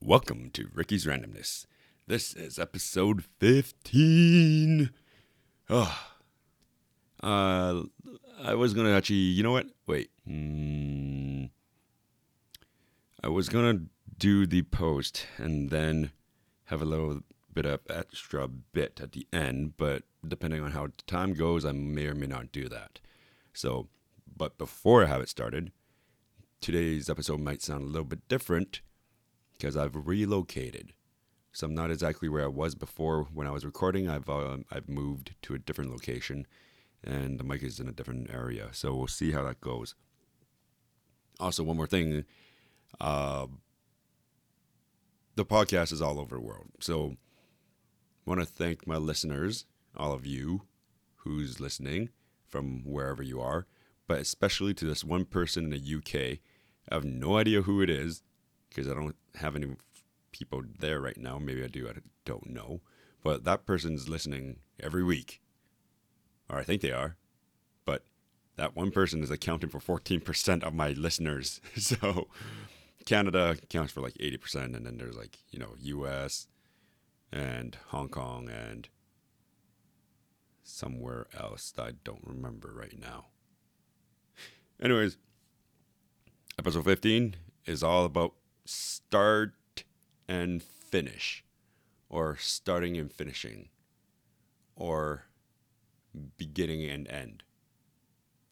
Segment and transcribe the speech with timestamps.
[0.00, 1.66] Welcome to Ricky's Randomness.
[2.06, 4.90] This is episode 15.
[5.68, 5.98] Oh.
[7.20, 7.82] Uh,
[8.40, 9.66] I was going to actually, you know what?
[9.88, 10.10] Wait.
[10.24, 11.46] Hmm.
[13.24, 13.84] I was going to
[14.16, 16.12] do the post and then
[16.66, 17.20] have a little
[17.52, 22.06] bit of extra bit at the end, but depending on how time goes, I may
[22.06, 23.00] or may not do that.
[23.52, 23.88] So,
[24.34, 25.72] but before I have it started,
[26.60, 28.80] today's episode might sound a little bit different
[29.58, 30.92] because I've relocated.
[31.52, 34.08] So I'm not exactly where I was before when I was recording.
[34.08, 36.46] I've uh, I've moved to a different location,
[37.02, 38.68] and the mic is in a different area.
[38.72, 39.94] So we'll see how that goes.
[41.40, 42.24] Also, one more thing,
[43.00, 43.46] uh,
[45.36, 46.68] the podcast is all over the world.
[46.80, 47.16] So
[48.26, 49.66] I want to thank my listeners,
[49.96, 50.62] all of you
[51.16, 52.10] who's listening
[52.46, 53.66] from wherever you are,
[54.06, 56.38] but especially to this one person in the UK.
[56.90, 58.22] I have no idea who it is
[58.68, 59.76] because I don't have any
[60.32, 61.38] people there right now.
[61.38, 61.88] Maybe I do.
[61.88, 61.92] I
[62.24, 62.80] don't know.
[63.22, 65.40] But that person's listening every week,
[66.48, 67.16] or I think they are.
[67.84, 68.04] But
[68.56, 71.60] that one person is accounting for 14% of my listeners.
[71.76, 72.28] so
[73.04, 74.76] Canada accounts for like 80%.
[74.76, 76.46] And then there's like, you know, US
[77.32, 78.88] and Hong Kong and
[80.62, 83.26] somewhere else that I don't remember right now.
[84.80, 85.16] Anyways,
[86.58, 88.34] episode 15 is all about
[88.68, 89.84] start
[90.28, 91.42] and finish,
[92.10, 93.68] or starting and finishing,
[94.76, 95.24] or
[96.36, 97.42] beginning and end,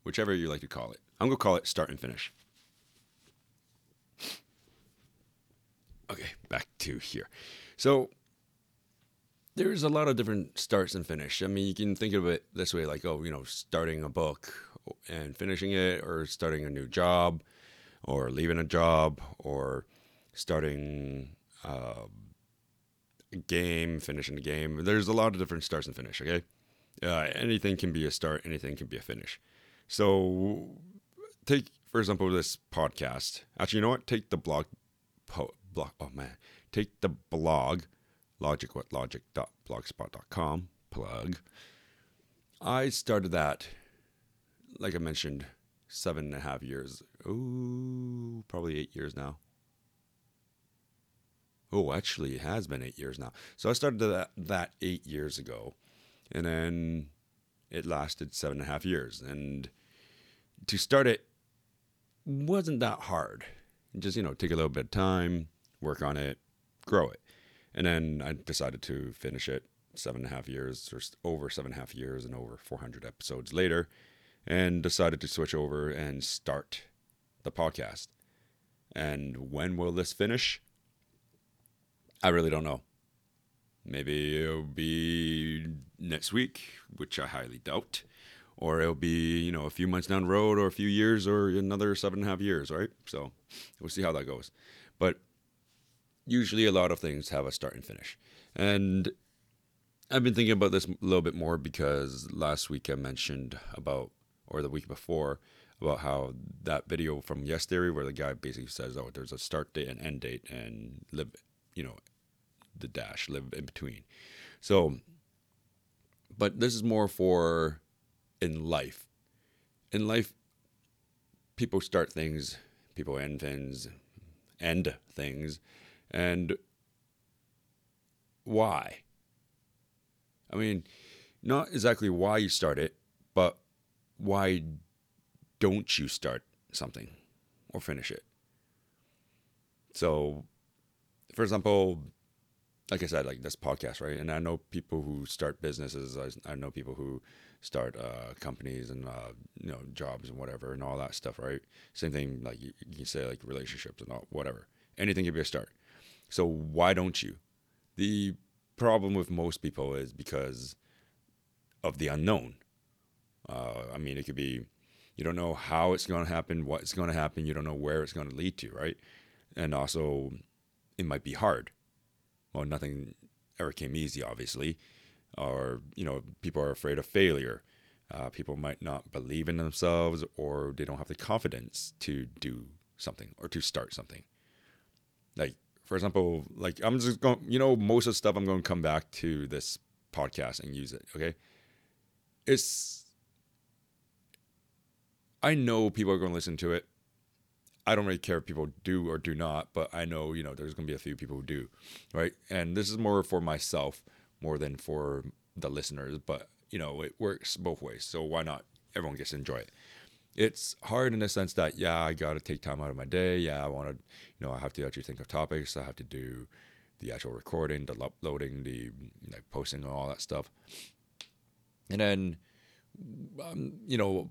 [0.05, 1.01] whichever you like to call it.
[1.21, 2.33] I'm going to call it start and finish.
[6.11, 7.29] Okay, back to here.
[7.77, 8.09] So,
[9.55, 11.43] there's a lot of different starts and finish.
[11.43, 14.09] I mean, you can think of it this way like, oh, you know, starting a
[14.09, 14.55] book
[15.09, 17.43] and finishing it, or starting a new job,
[18.05, 19.85] or leaving a job, or
[20.37, 21.95] starting a
[23.47, 24.85] game, finishing a game.
[24.85, 26.21] There's a lot of different starts and finish.
[26.21, 26.43] Okay,
[27.03, 29.41] uh, anything can be a start, anything can be a finish.
[29.89, 30.69] So,
[31.45, 33.43] take for example this podcast.
[33.59, 34.07] Actually, you know what?
[34.07, 34.67] Take the blog,
[35.27, 35.91] po- blog.
[36.01, 36.37] Oh man,
[36.73, 37.83] take the blog,
[38.41, 41.39] logicwhatlogic.blogspot.com plug.
[42.61, 43.69] I started that,
[44.79, 45.47] like I mentioned,
[45.89, 47.03] seven and a half years.
[47.27, 49.39] Oh, probably eight years now.
[51.73, 53.33] Oh, actually, it has been eight years now.
[53.57, 55.75] So I started that, that eight years ago.
[56.33, 57.09] And then
[57.71, 59.21] it lasted seven and a half years.
[59.21, 59.69] And
[60.67, 61.27] to start it
[62.25, 63.45] wasn't that hard.
[63.99, 65.49] Just, you know, take a little bit of time,
[65.81, 66.39] work on it,
[66.87, 67.21] grow it.
[67.75, 71.73] And then I decided to finish it seven and a half years or over seven
[71.73, 73.89] and a half years and over 400 episodes later
[74.47, 76.83] and decided to switch over and start
[77.43, 78.09] the podcast.
[78.95, 80.63] And when will this finish?
[82.23, 82.83] I really don't know.
[83.85, 85.67] Maybe it'll be
[85.99, 86.61] next week,
[86.97, 88.03] which I highly doubt.
[88.57, 91.27] Or it'll be, you know, a few months down the road or a few years
[91.27, 92.89] or another seven and a half years, right?
[93.05, 93.33] So
[93.81, 94.51] we'll see how that goes.
[94.99, 95.21] But
[96.27, 98.19] usually a lot of things have a start and finish.
[98.55, 99.11] And
[100.11, 104.11] I've been thinking about this a little bit more because last week I mentioned about,
[104.47, 105.39] or the week before,
[105.81, 109.39] about how that video from Yes Theory, where the guy basically says, oh, there's a
[109.39, 111.35] start date and end date, and live
[111.77, 111.97] you know,
[112.77, 114.03] the dash, live in between.
[114.61, 114.97] So,
[116.37, 117.81] but this is more for
[118.41, 119.07] in life.
[119.93, 120.33] In life,
[121.55, 122.59] people start things,
[122.95, 123.89] people end things,
[124.61, 125.61] end things,
[126.11, 126.57] and
[128.45, 128.99] why?
[130.53, 130.85] I mean,
[131.43, 132.97] not exactly why you start it,
[133.35, 133.59] but
[134.17, 134.63] why
[135.59, 136.43] don't you start
[136.73, 137.09] something
[137.69, 138.25] or finish it?
[139.95, 140.45] So
[141.37, 142.03] for example,
[142.91, 144.17] like I said, like this podcast, right?
[144.17, 146.17] And I know people who start businesses.
[146.17, 147.21] I, I know people who
[147.61, 151.61] start uh, companies and uh, you know jobs and whatever and all that stuff, right?
[151.93, 154.67] Same thing, like you, you can say like relationships and all, whatever.
[154.97, 155.69] Anything can be a start.
[156.31, 157.37] So why don't you?
[157.97, 158.35] The
[158.77, 160.75] problem with most people is because
[161.85, 162.55] of the unknown.
[163.47, 164.65] Uh, I mean, it could be
[165.17, 167.75] you don't know how it's going to happen, what's going to happen, you don't know
[167.75, 168.97] where it's going to lead to, right?
[169.55, 170.33] And also
[170.99, 171.71] it might be hard.
[172.53, 173.15] Well, nothing
[173.59, 174.79] ever came easy, obviously.
[175.37, 177.63] Or, you know, people are afraid of failure.
[178.11, 182.67] Uh, people might not believe in themselves or they don't have the confidence to do
[182.97, 184.23] something or to start something.
[185.37, 188.63] Like, for example, like I'm just going, you know, most of the stuff I'm going
[188.63, 189.79] to come back to this
[190.13, 191.03] podcast and use it.
[191.15, 191.35] Okay.
[192.47, 193.05] It's,
[195.43, 196.87] I know people are going to listen to it
[197.87, 200.55] I don't really care if people do or do not, but I know, you know,
[200.55, 201.69] there's going to be a few people who do,
[202.13, 202.33] right?
[202.51, 204.03] And this is more for myself
[204.41, 205.25] more than for
[205.57, 208.05] the listeners, but, you know, it works both ways.
[208.05, 208.65] So why not?
[208.95, 209.71] Everyone gets to enjoy it.
[210.35, 213.05] It's hard in the sense that, yeah, I got to take time out of my
[213.05, 213.39] day.
[213.39, 213.95] Yeah, I want to,
[214.39, 215.77] you know, I have to actually think of topics.
[215.77, 216.47] I have to do
[217.01, 218.91] the actual recording, the uploading, the
[219.31, 220.51] like posting, and all that stuff.
[221.89, 222.37] And then,
[223.43, 224.31] um, you know,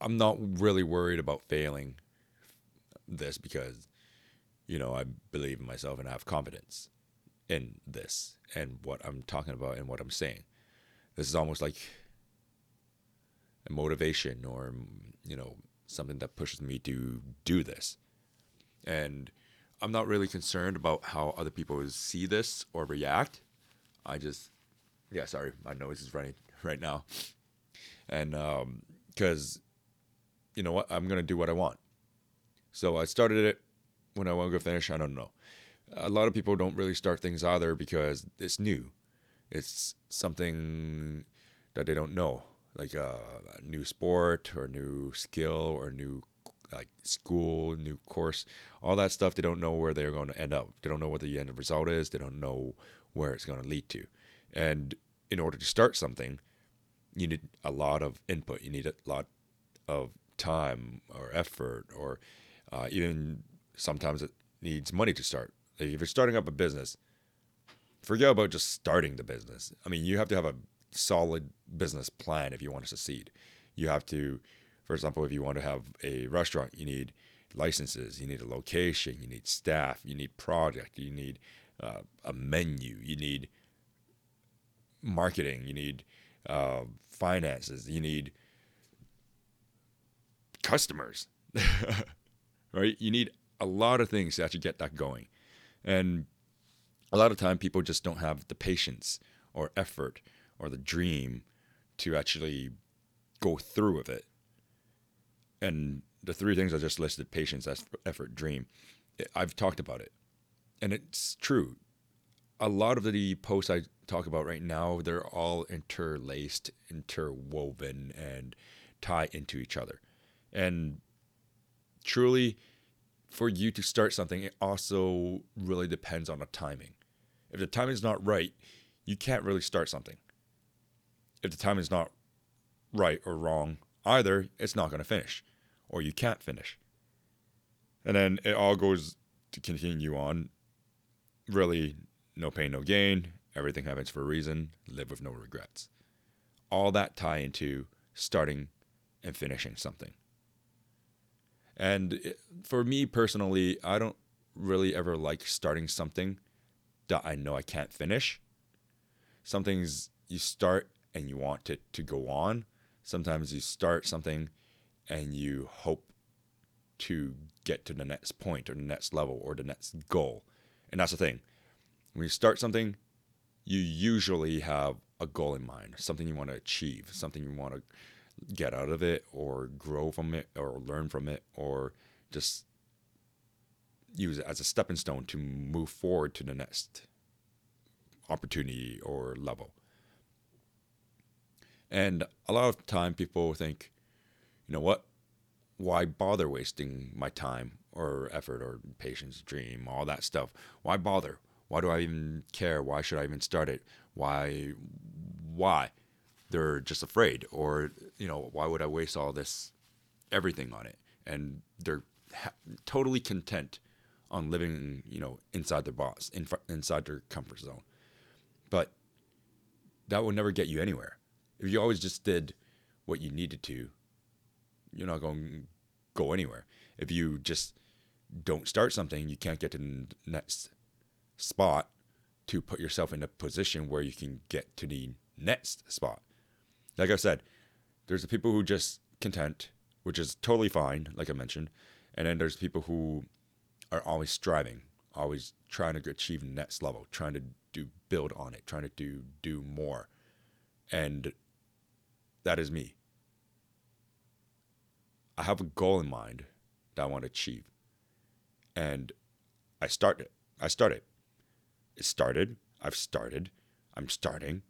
[0.00, 1.96] I'm not really worried about failing
[3.18, 3.88] this because,
[4.66, 6.88] you know, I believe in myself and I have confidence
[7.48, 10.44] in this and what I'm talking about and what I'm saying.
[11.16, 11.76] This is almost like
[13.68, 14.72] a motivation or,
[15.24, 17.96] you know, something that pushes me to do this.
[18.84, 19.30] And
[19.82, 23.40] I'm not really concerned about how other people see this or react.
[24.06, 24.50] I just,
[25.10, 27.04] yeah, sorry, my nose is running right now.
[28.08, 29.62] And um because, um,
[30.54, 31.78] you know what, I'm going to do what I want.
[32.72, 33.60] So I started it
[34.14, 35.30] when I want to finish, I don't know.
[35.96, 38.90] A lot of people don't really start things either because it's new.
[39.50, 41.24] It's something
[41.74, 42.44] that they don't know,
[42.76, 43.18] like a,
[43.58, 46.22] a new sport or new skill or new
[46.72, 48.44] like school, new course,
[48.82, 49.34] all that stuff.
[49.34, 50.68] They don't know where they're going to end up.
[50.82, 52.10] They don't know what the end result is.
[52.10, 52.74] They don't know
[53.12, 54.06] where it's going to lead to.
[54.52, 54.94] And
[55.30, 56.38] in order to start something,
[57.14, 58.62] you need a lot of input.
[58.62, 59.26] You need a lot
[59.88, 62.20] of time or effort, or
[62.72, 63.42] uh, even
[63.76, 64.30] sometimes it
[64.62, 65.52] needs money to start.
[65.78, 66.96] Like if you're starting up a business,
[68.02, 69.72] forget about just starting the business.
[69.84, 70.54] I mean, you have to have a
[70.92, 73.30] solid business plan if you want to succeed.
[73.74, 74.40] You have to,
[74.84, 77.12] for example, if you want to have a restaurant, you need
[77.54, 81.38] licenses, you need a location, you need staff, you need project, you need
[81.82, 83.48] uh, a menu, you need
[85.02, 86.04] marketing, you need
[86.48, 88.32] uh, finances, you need
[90.62, 91.26] customers,
[92.72, 92.96] right?
[92.98, 93.30] You need
[93.60, 95.28] a lot of things to actually get that going.
[95.84, 96.26] And
[97.12, 99.18] a lot of time people just don't have the patience
[99.52, 100.20] or effort
[100.58, 101.42] or the dream
[101.98, 102.70] to actually
[103.40, 104.24] go through with it.
[105.60, 107.66] And the three things I just listed patience,
[108.06, 108.66] effort, dream
[109.18, 110.12] eh, I've talked about it.
[110.80, 111.76] And it's true.
[112.58, 118.54] A lot of the posts I talk about right now, they're all interlaced, interwoven, and
[119.00, 120.00] tie into each other.
[120.52, 121.00] And
[122.04, 122.56] truly,
[123.28, 126.94] for you to start something, it also really depends on the timing.
[127.50, 128.52] If the timing is not right,
[129.04, 130.16] you can't really start something.
[131.42, 132.10] If the timing is not
[132.92, 135.44] right or wrong either, it's not going to finish,
[135.88, 136.78] or you can't finish.
[138.04, 139.16] And then it all goes
[139.52, 140.48] to continue on.
[141.48, 141.96] Really,
[142.36, 143.32] no pain, no gain.
[143.54, 144.70] Everything happens for a reason.
[144.88, 145.88] Live with no regrets.
[146.70, 148.68] All that tie into starting
[149.22, 150.12] and finishing something.
[151.80, 154.16] And for me personally, I don't
[154.54, 156.38] really ever like starting something
[157.08, 158.38] that I know I can't finish.
[159.44, 162.66] Some things you start and you want it to go on.
[163.02, 164.50] Sometimes you start something
[165.08, 166.04] and you hope
[166.98, 167.34] to
[167.64, 170.44] get to the next point or the next level or the next goal.
[170.90, 171.40] And that's the thing.
[172.12, 172.96] When you start something,
[173.64, 177.72] you usually have a goal in mind, something you want to achieve, something you want
[177.72, 177.82] to
[178.54, 181.92] get out of it or grow from it or learn from it or
[182.30, 182.64] just
[184.16, 187.02] use it as a stepping stone to move forward to the next
[188.28, 189.70] opportunity or level.
[191.90, 193.90] And a lot of time people think,
[194.68, 195.04] you know what?
[195.76, 200.50] Why bother wasting my time or effort or patience, dream, all that stuff?
[200.82, 201.38] Why bother?
[201.68, 202.82] Why do I even care?
[202.82, 203.82] Why should I even start it?
[204.14, 204.72] Why?
[205.54, 205.90] Why?
[206.50, 209.72] They're just afraid or you know why would i waste all this
[210.32, 210.98] everything on it?
[211.26, 212.02] And they're
[212.34, 212.52] ha-
[212.86, 213.78] totally content
[214.30, 217.82] on living you know inside their box in, inside their comfort zone.
[218.68, 218.92] But
[220.08, 221.18] that will never get you anywhere.
[221.58, 222.54] If you always just did
[223.06, 223.90] what you needed to
[224.92, 225.62] you're not going to
[226.14, 226.66] go anywhere.
[226.98, 227.74] If you just
[228.44, 230.70] don't start something you can't get to the next
[231.36, 231.88] spot
[232.46, 236.22] to put yourself in a position where you can get to the next spot
[236.96, 237.42] like I said,
[238.06, 239.70] there's the people who just content,
[240.02, 241.70] which is totally fine, like I mentioned,
[242.14, 243.26] and then there's people who
[243.92, 244.82] are always striving,
[245.14, 247.42] always trying to achieve next level, trying to
[247.72, 250.08] do build on it, trying to do do more,
[250.90, 251.32] and
[252.44, 252.94] that is me.
[255.38, 256.44] I have a goal in mind
[256.94, 257.64] that I want to achieve,
[258.74, 259.12] and
[259.80, 260.32] I start it.
[260.60, 261.04] I start it.
[261.96, 262.56] It started.
[262.82, 263.50] I've started.
[263.94, 264.62] I'm starting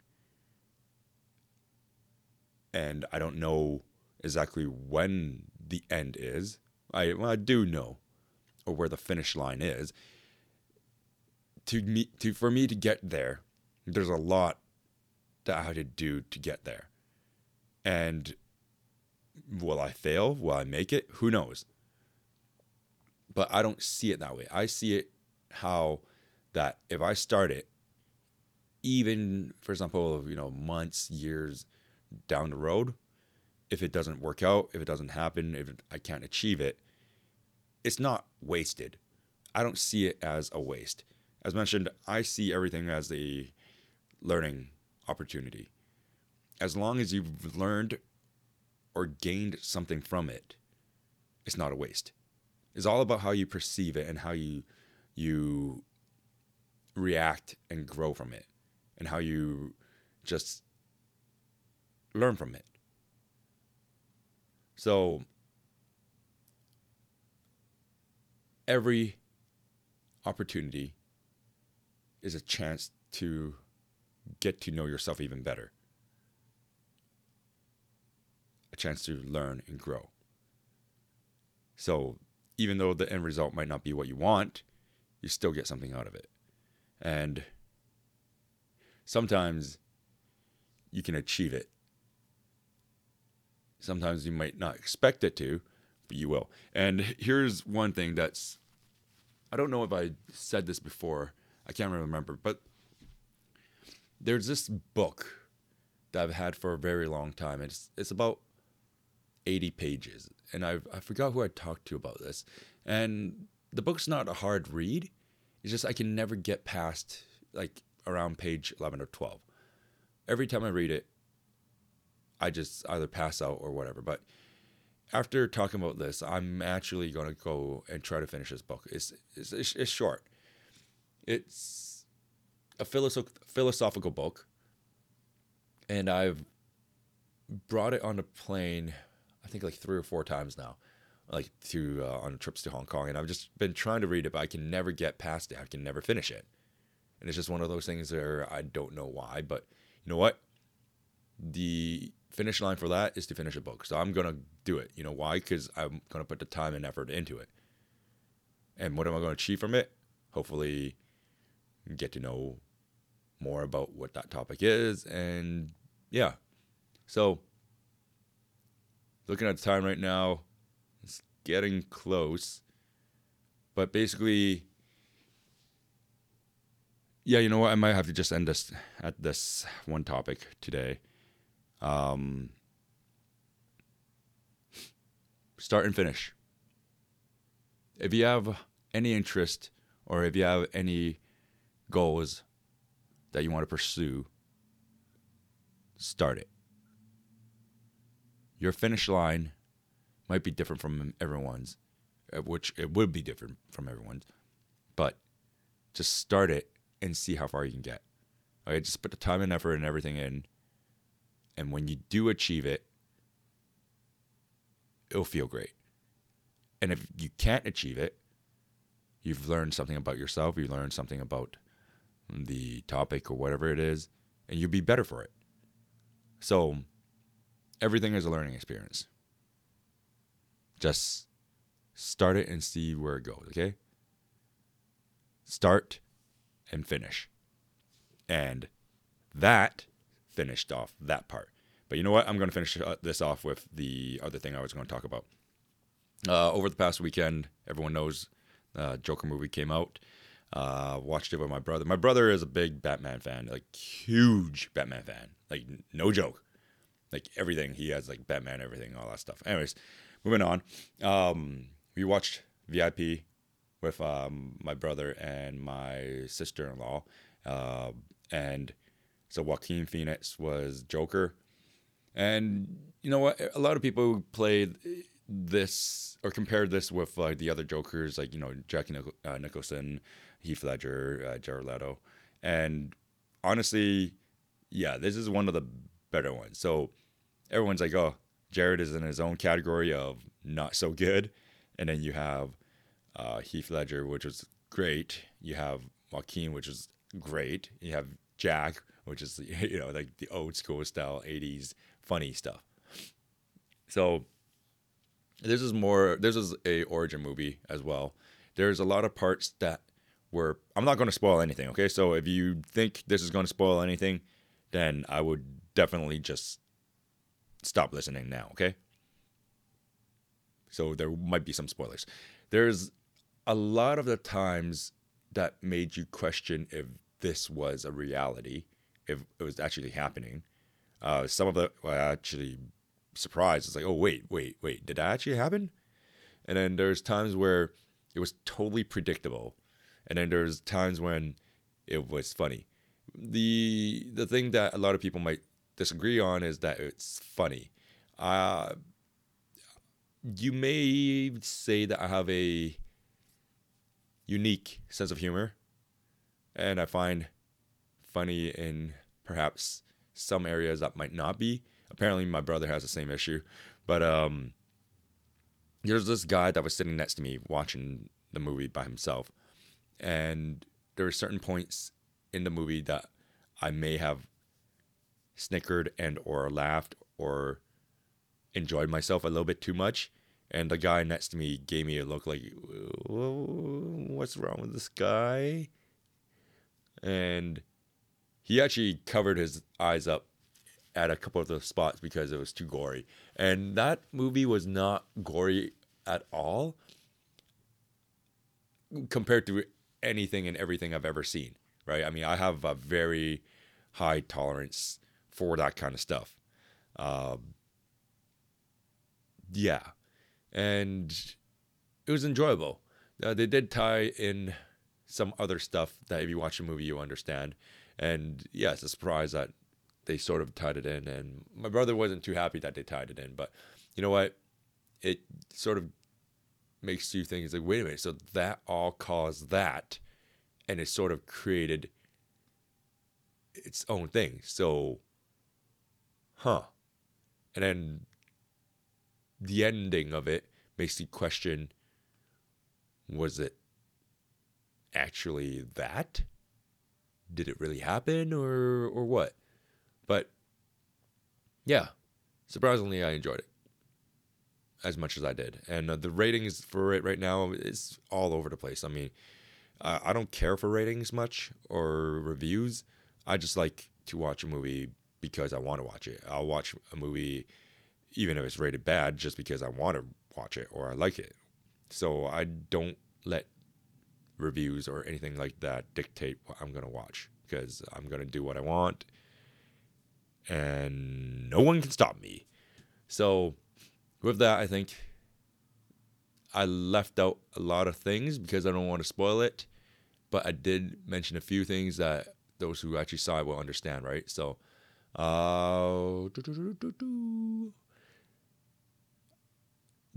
[2.72, 3.82] and I don't know
[4.22, 6.58] exactly when the end is,
[6.92, 7.98] I well, I do know,
[8.66, 9.92] or where the finish line is.
[11.66, 13.40] To me, to for me to get there,
[13.86, 14.58] there's a lot
[15.44, 16.88] that I had to do to get there,
[17.84, 18.34] and
[19.60, 20.34] will I fail?
[20.34, 21.06] Will I make it?
[21.14, 21.64] Who knows?
[23.32, 24.46] But I don't see it that way.
[24.50, 25.10] I see it
[25.52, 26.00] how
[26.52, 27.68] that if I start it,
[28.82, 31.64] even for example, you know, months, years
[32.28, 32.94] down the road,
[33.70, 36.78] if it doesn't work out, if it doesn't happen, if I can't achieve it,
[37.84, 38.96] it's not wasted.
[39.54, 41.04] I don't see it as a waste.
[41.44, 43.52] As mentioned, I see everything as a
[44.20, 44.68] learning
[45.08, 45.70] opportunity.
[46.60, 47.98] As long as you've learned
[48.94, 50.54] or gained something from it,
[51.46, 52.12] it's not a waste.
[52.74, 54.62] It's all about how you perceive it and how you
[55.14, 55.82] you
[56.94, 58.46] react and grow from it
[58.98, 59.74] and how you
[60.24, 60.62] just
[62.14, 62.64] learn from it.
[64.76, 65.24] So
[68.66, 69.16] every
[70.24, 70.94] opportunity
[72.22, 73.54] is a chance to
[74.40, 75.72] get to know yourself even better.
[78.72, 80.10] A chance to learn and grow.
[81.76, 82.18] So
[82.58, 84.62] even though the end result might not be what you want,
[85.20, 86.28] you still get something out of it.
[87.00, 87.44] And
[89.04, 89.78] sometimes
[90.92, 91.68] you can achieve it.
[93.80, 95.60] Sometimes you might not expect it to,
[96.06, 96.50] but you will.
[96.74, 98.58] And here's one thing that's
[99.52, 101.32] I don't know if I said this before.
[101.66, 102.60] I can't remember, but
[104.20, 105.48] there's this book
[106.12, 107.60] that I've had for a very long time.
[107.60, 108.38] It's it's about
[109.46, 112.44] 80 pages, and I I forgot who I talked to about this.
[112.84, 115.10] And the book's not a hard read.
[115.62, 119.40] It's just I can never get past like around page 11 or 12.
[120.28, 121.06] Every time I read it,
[122.40, 124.00] I just either pass out or whatever.
[124.00, 124.22] But
[125.12, 128.84] after talking about this, I'm actually going to go and try to finish this book.
[128.90, 130.22] It's, it's, it's short.
[131.26, 132.04] It's
[132.78, 134.46] a philosoph- philosophical book.
[135.88, 136.44] And I've
[137.68, 138.94] brought it on a plane,
[139.44, 140.76] I think like three or four times now,
[141.30, 143.08] like to uh, on trips to Hong Kong.
[143.08, 145.58] And I've just been trying to read it, but I can never get past it.
[145.60, 146.46] I can never finish it.
[147.20, 149.66] And it's just one of those things where I don't know why, but
[150.04, 150.40] you know what?
[151.38, 153.84] The finish line for that is to finish a book.
[153.84, 154.90] So I'm going to do it.
[154.94, 155.34] You know why?
[155.34, 157.48] Because I'm going to put the time and effort into it.
[158.76, 159.90] And what am I going to achieve from it?
[160.30, 160.96] Hopefully,
[161.96, 162.56] get to know
[163.40, 165.04] more about what that topic is.
[165.04, 165.72] And
[166.10, 166.32] yeah.
[167.06, 167.40] So,
[169.26, 170.42] looking at the time right now,
[171.02, 172.62] it's getting close.
[173.74, 174.64] But basically,
[177.24, 177.72] yeah, you know what?
[177.72, 178.72] I might have to just end this
[179.02, 180.98] at this one topic today.
[181.80, 182.50] Um,
[185.58, 186.32] start and finish.
[187.98, 188.58] If you have
[188.92, 189.70] any interest
[190.06, 191.20] or if you have any
[191.90, 192.42] goals
[193.32, 194.26] that you want to pursue,
[195.96, 196.48] start it.
[198.58, 199.52] Your finish line
[200.28, 201.76] might be different from everyone's,
[202.32, 204.26] uh, which it would be different from everyone's,
[204.96, 205.18] but
[205.94, 206.70] just start it
[207.02, 208.02] and see how far you can get.
[208.66, 210.44] Okay, just put the time and effort and everything in.
[211.60, 212.86] And when you do achieve it,
[215.10, 215.74] it'll feel great.
[216.80, 218.16] And if you can't achieve it,
[219.22, 221.58] you've learned something about yourself, you learned something about
[222.32, 224.08] the topic or whatever it is,
[224.48, 225.32] and you'll be better for it.
[226.40, 226.78] So,
[227.82, 229.06] everything is a learning experience.
[230.78, 231.26] Just
[231.92, 233.74] start it and see where it goes, okay?
[235.44, 236.00] Start
[236.72, 237.28] and finish.
[238.30, 238.68] And
[239.34, 239.84] that
[240.32, 241.50] finished off that part.
[241.88, 242.28] But you know what?
[242.28, 244.92] I'm going to finish uh, this off with the other thing I was going to
[244.92, 245.24] talk about.
[246.28, 248.28] Uh, over the past weekend, everyone knows
[248.76, 249.98] uh, Joker movie came out.
[250.52, 251.84] Uh, watched it with my brother.
[251.84, 256.42] My brother is a big Batman fan, like huge Batman fan, like no joke,
[257.12, 257.74] like everything.
[257.74, 259.42] He has like Batman, everything, all that stuff.
[259.46, 259.76] Anyways,
[260.24, 260.62] moving on.
[261.02, 263.22] Um, we watched VIP
[263.80, 267.04] with um, my brother and my sister in law.
[267.46, 267.92] Uh,
[268.32, 268.72] and
[269.30, 271.34] so Joaquin Phoenix was Joker.
[272.14, 273.40] And you know what?
[273.54, 274.74] A lot of people played
[275.28, 279.38] this or compared this with like the other Jokers, like, you know, Jackie Nich- uh,
[279.38, 280.00] Nicholson,
[280.40, 281.98] Heath Ledger, uh, Jared Leto.
[282.42, 282.94] And
[283.42, 284.14] honestly,
[284.70, 285.64] yeah, this is one of the
[286.10, 286.58] better ones.
[286.58, 286.90] So
[287.50, 288.16] everyone's like, oh,
[288.50, 291.30] Jared is in his own category of not so good.
[291.78, 292.50] And then you have
[293.14, 295.22] uh, Heath Ledger, which was great.
[295.40, 297.70] You have Joaquin, which is great.
[297.80, 302.62] You have Jack, which is you know like the old school style '80s funny stuff.
[303.88, 304.24] So
[305.42, 308.14] this is more this is a origin movie as well.
[308.54, 309.80] There's a lot of parts that
[310.32, 311.88] were i'm not going to spoil anything okay?
[311.88, 314.20] So if you think this is going to spoil anything
[314.70, 316.60] then i would definitely just
[317.62, 318.74] stop listening now okay?
[320.70, 322.06] So there might be some spoilers.
[322.50, 322.92] There's
[323.46, 324.92] a lot of the times
[325.32, 326.86] that made you question if
[327.20, 328.64] this was a reality
[329.10, 330.42] if it was actually happening
[331.02, 332.58] uh, some of the were actually
[333.14, 333.66] surprised.
[333.66, 335.70] It's like, oh wait, wait, wait, did that actually happen?
[336.44, 337.72] And then there's times where
[338.14, 339.54] it was totally predictable,
[340.06, 341.36] and then there's times when
[341.86, 342.66] it was funny.
[343.14, 345.40] The the thing that a lot of people might
[345.76, 347.70] disagree on is that it's funny.
[348.18, 348.74] Uh,
[350.36, 352.76] you may say that I have a
[354.26, 355.54] unique sense of humor,
[356.54, 357.28] and I find
[358.12, 359.82] funny in perhaps
[360.14, 361.62] some areas that might not be.
[361.90, 363.40] Apparently, my brother has the same issue.
[363.86, 364.52] But um,
[365.82, 369.30] there's this guy that was sitting next to me watching the movie by himself,
[369.98, 370.64] and
[370.96, 371.92] there were certain points
[372.32, 373.06] in the movie that
[373.60, 374.26] I may have
[375.34, 377.60] snickered and or laughed or
[378.54, 380.12] enjoyed myself a little bit too much.
[380.50, 382.42] And the guy next to me gave me a look like,
[383.06, 385.70] "What's wrong with this guy?"
[387.02, 387.62] And
[388.42, 390.26] he actually covered his eyes up
[390.94, 393.06] at a couple of the spots because it was too gory.
[393.36, 395.72] And that movie was not gory
[396.06, 396.76] at all
[399.08, 399.64] compared to
[400.02, 401.54] anything and everything I've ever seen,
[401.86, 402.04] right?
[402.04, 403.42] I mean, I have a very
[403.92, 404.98] high tolerance
[405.30, 406.34] for that kind of stuff.
[406.96, 407.54] Um,
[409.52, 409.82] yeah.
[410.52, 411.12] And
[412.06, 412.80] it was enjoyable.
[413.22, 414.54] Uh, they did tie in
[415.06, 417.54] some other stuff that if you watch the movie, you understand.
[418.00, 419.50] And yeah, it's a surprise that
[420.06, 421.06] they sort of tied it in.
[421.06, 423.34] And my brother wasn't too happy that they tied it in.
[423.34, 423.52] But
[423.94, 424.36] you know what?
[425.02, 425.20] It
[425.52, 425.84] sort of
[426.82, 428.00] makes you think, it's like, wait a minute.
[428.00, 429.98] So that all caused that.
[430.66, 431.90] And it sort of created
[433.54, 434.40] its own thing.
[434.44, 435.00] So,
[436.36, 436.62] huh.
[437.54, 438.00] And then
[439.38, 440.46] the ending of it
[440.78, 441.70] makes you question
[443.08, 443.56] was it
[444.94, 446.22] actually that?
[447.32, 449.34] Did it really happen or or what?
[450.06, 450.30] But
[451.64, 451.88] yeah,
[452.46, 453.48] surprisingly, I enjoyed it
[454.82, 458.32] as much as I did, and uh, the ratings for it right now is all
[458.32, 458.82] over the place.
[458.82, 459.10] I mean,
[459.82, 462.84] I don't care for ratings much or reviews.
[463.26, 464.90] I just like to watch a movie
[465.20, 466.22] because I want to watch it.
[466.28, 467.46] I'll watch a movie
[468.12, 470.04] even if it's rated bad just because I want to
[470.36, 471.34] watch it or I like it.
[471.88, 473.46] So I don't let
[474.40, 478.26] reviews or anything like that dictate what I'm going to watch because I'm going to
[478.26, 479.04] do what I want
[480.48, 482.46] and no one can stop me.
[483.08, 483.54] So,
[484.22, 484.94] with that, I think
[486.52, 489.66] I left out a lot of things because I don't want to spoil it,
[490.30, 494.04] but I did mention a few things that those who actually saw it will understand,
[494.04, 494.28] right?
[494.28, 494.58] So,
[495.16, 496.28] uh,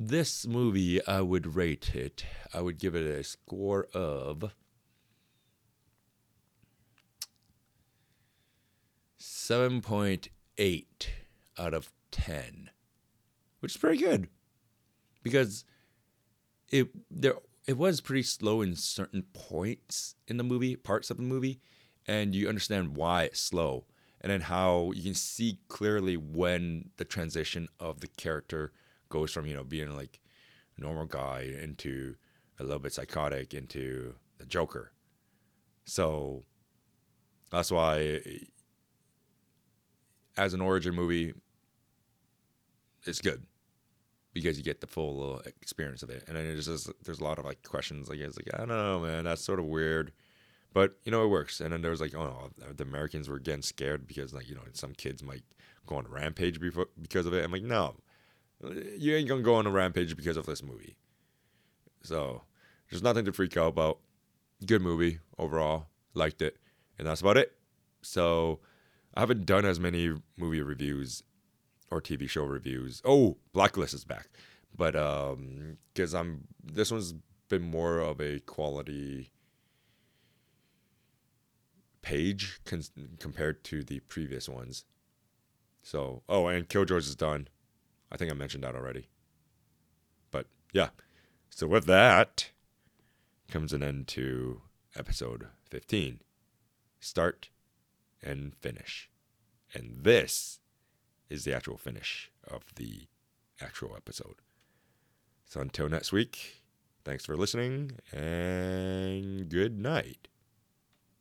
[0.08, 2.26] this movie, I would rate it.
[2.54, 4.54] I would give it a score of
[9.20, 10.86] 7.8
[11.58, 12.70] out of 10,
[13.60, 14.28] which is pretty good
[15.22, 15.66] because
[16.70, 17.36] it there
[17.66, 21.62] it was pretty slow in certain points in the movie, parts of the movie,
[22.06, 23.86] and you understand why it's slow
[24.20, 28.72] and then how you can see clearly when the transition of the character
[29.14, 30.20] goes from you know being like
[30.78, 32.16] a normal guy into
[32.60, 34.92] a little bit psychotic into the Joker.
[35.86, 36.44] So
[37.52, 38.20] that's why,
[40.36, 41.34] as an origin movie,
[43.06, 43.44] it's good
[44.34, 46.24] because you get the full experience of it.
[46.28, 48.10] And then there's just, there's a lot of like questions.
[48.10, 50.12] Like it's like I don't know, man, that's sort of weird,
[50.74, 51.62] but you know it works.
[51.62, 54.56] And then there was like, oh, no, the Americans were getting scared because like you
[54.56, 55.44] know some kids might
[55.86, 57.44] go on a rampage before because of it.
[57.44, 57.96] I'm like, no,
[58.98, 60.96] you ain't gonna go on a rampage because of this movie.
[62.04, 62.44] So
[62.90, 64.00] there's nothing to freak out about.
[64.66, 65.88] Good movie overall.
[66.14, 66.58] Liked it.
[66.98, 67.54] And that's about it.
[68.02, 68.60] So
[69.14, 71.24] I haven't done as many movie reviews
[71.92, 73.02] or TV show reviews.
[73.04, 74.28] Oh, Blacklist is back.
[74.76, 77.14] But um because I'm this one's
[77.50, 79.32] been more of a quality
[82.02, 82.84] page con-
[83.20, 84.86] compared to the previous ones.
[85.82, 87.48] So, oh, and Killjoys is done.
[88.14, 89.08] I think I mentioned that already.
[90.30, 90.90] But yeah.
[91.50, 92.52] So with that
[93.50, 94.62] comes an end to
[94.96, 96.20] episode 15.
[97.00, 97.50] Start
[98.22, 99.10] and finish.
[99.74, 100.60] And this
[101.30, 103.08] is the actual finish of the
[103.60, 104.36] actual episode.
[105.46, 106.64] So until next week,
[107.04, 110.28] thanks for listening and good night.